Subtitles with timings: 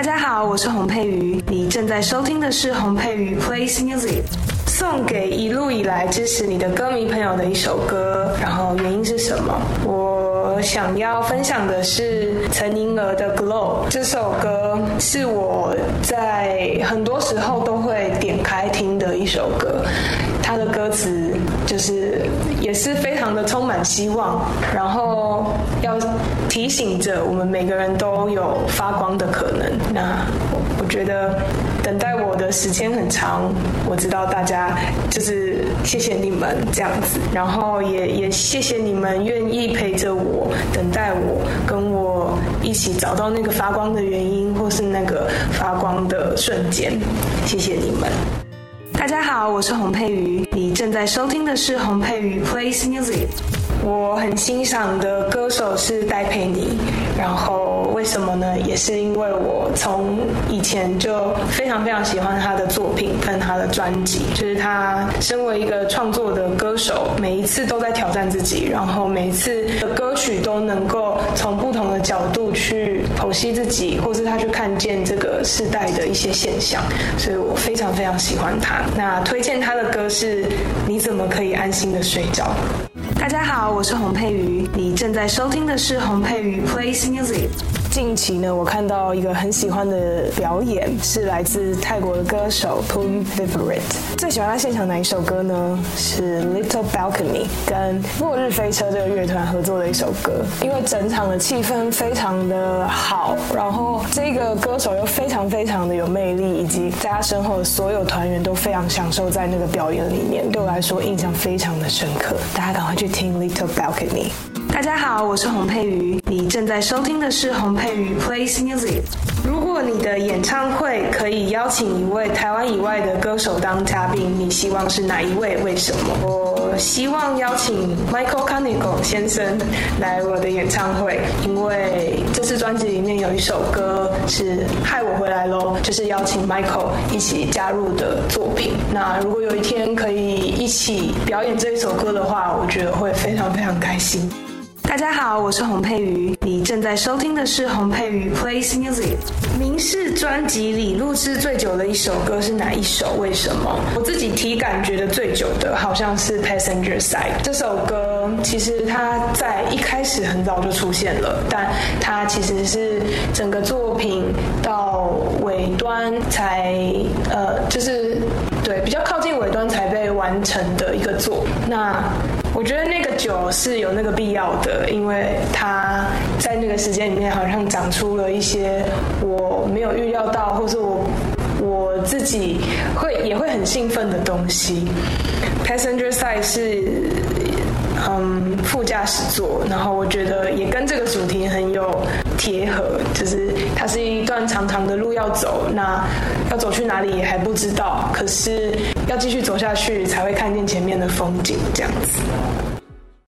[0.00, 4.22] 大家好，我是洪佩瑜，你正在收听的是洪佩瑜 Plays Music，
[4.66, 8.34] 送给一路以来支持你的歌迷朋友的一首歌。
[8.40, 9.60] 然后原因是什么？
[9.84, 19.84] 我想要分享的是陈宁儿的《Glow》这首歌，是我在很多时候都会点开听的一首歌。
[20.42, 21.36] 它的歌词
[21.66, 22.22] 就是
[22.58, 25.29] 也是非常的充满希望，然后
[26.50, 29.70] 提醒着我们每个人都有发光的可能。
[29.94, 30.26] 那
[30.80, 31.38] 我觉得
[31.80, 33.54] 等待我的时间很长，
[33.88, 34.76] 我知道大家
[35.08, 46.98] 就是谢谢你们这样子，然后也也谢谢你们愿意陪着我，等待我，跟我一起找到那个发光的原因，或是那个发光的瞬间。
[47.46, 48.10] 谢谢你们。
[48.94, 53.28] 大家好，我是洪佩瑜，你正在收听的是洪佩瑜 Plays Music。
[53.82, 56.78] 我很欣赏的歌手是戴佩妮，
[57.18, 58.58] 然后为什么呢？
[58.60, 76.82] 也是因为我从以前就非常非常喜欢她的作品跟她的专辑，就是她身为一个创作的歌手，每一次都在挑战自己，然后每一次的歌曲都能够从不同的角度去剖析自己，或是他去看见这个时代的一些现象，
[77.16, 78.82] 所以我非常非常喜欢他。
[78.94, 80.44] 那推荐他的歌是
[80.86, 82.54] 《你怎么可以安心的睡着》。
[83.18, 87.48] 大家好，我是洪佩瑜，你正在收听的是洪佩瑜 Plays Music。
[87.90, 93.80] 近期呢，我看到一个很喜欢的表演，是来自泰国的歌手 p u m Vivarit。
[94.16, 95.78] 最喜欢他现场哪一首歌呢？
[95.96, 100.44] 是 Little Balcony，跟落日飞车这个乐团合作的一首歌。
[100.62, 112.36] 因为整场的气氛非常的好，然后这个歌手又非常非常的有魅力，以及在他身后的所有团员都非常享受在那个表演里面，对我来说印象非常的深刻。
[112.54, 114.59] 大家赶快去听 Little Balcony。
[114.72, 119.02] 大家好，我是洪佩瑜，你正在收听的是洪佩瑜 Plays Music。
[119.44, 125.56] 如果你的演唱会可以邀请一位台湾以外的歌手当嘉宾，你希望是哪一位？
[125.58, 126.14] 为什么？
[126.22, 129.58] 我希望邀请 Michael c a n i g o 先生
[130.00, 138.72] 来我的演唱会，因为这次专辑里面有一首歌是《害我回来喽》，就是邀请 Michael 一起加入的作品。
[138.92, 144.30] 那如果有一天可以一起表演这一首歌的话，我觉得会非常非常开心。
[144.90, 149.14] 大家好，我是洪佩瑜，你正在收听的是洪佩瑜 Plays Music。
[149.56, 153.12] 明视专辑里录制最久的一首歌是哪一首？
[153.12, 153.78] 为什么？
[153.94, 158.28] 我自己体感觉得最久的好像是 Passenger Side 这首歌。
[158.42, 163.00] 其实它在一开始很早就出现了，但它其实是
[163.32, 164.24] 整个作品
[164.60, 165.08] 到
[165.42, 166.74] 尾端才
[167.30, 168.18] 呃，就是
[168.64, 171.46] 对比较靠近尾端才被完成的一个作。
[171.66, 172.04] 那
[172.52, 176.04] 我觉得那个酒是有那个必要的，因为它
[176.38, 178.84] 在那个时间里面好像长出了一些
[179.22, 181.08] 我没有预料到，或是我
[181.62, 182.60] 我自己
[182.94, 184.86] 会也会很兴奋的东西。
[185.64, 186.82] Passenger Side 是
[188.06, 192.02] 嗯副驾驶座，然后我觉得也跟这个主题很有
[192.36, 196.04] 贴合，就是它是一长长的路要走，那
[196.50, 198.76] 要走去哪里还不知道，可是。
[199.08, 202.79] 要继续走下去，才会看见前面的风景，这样子。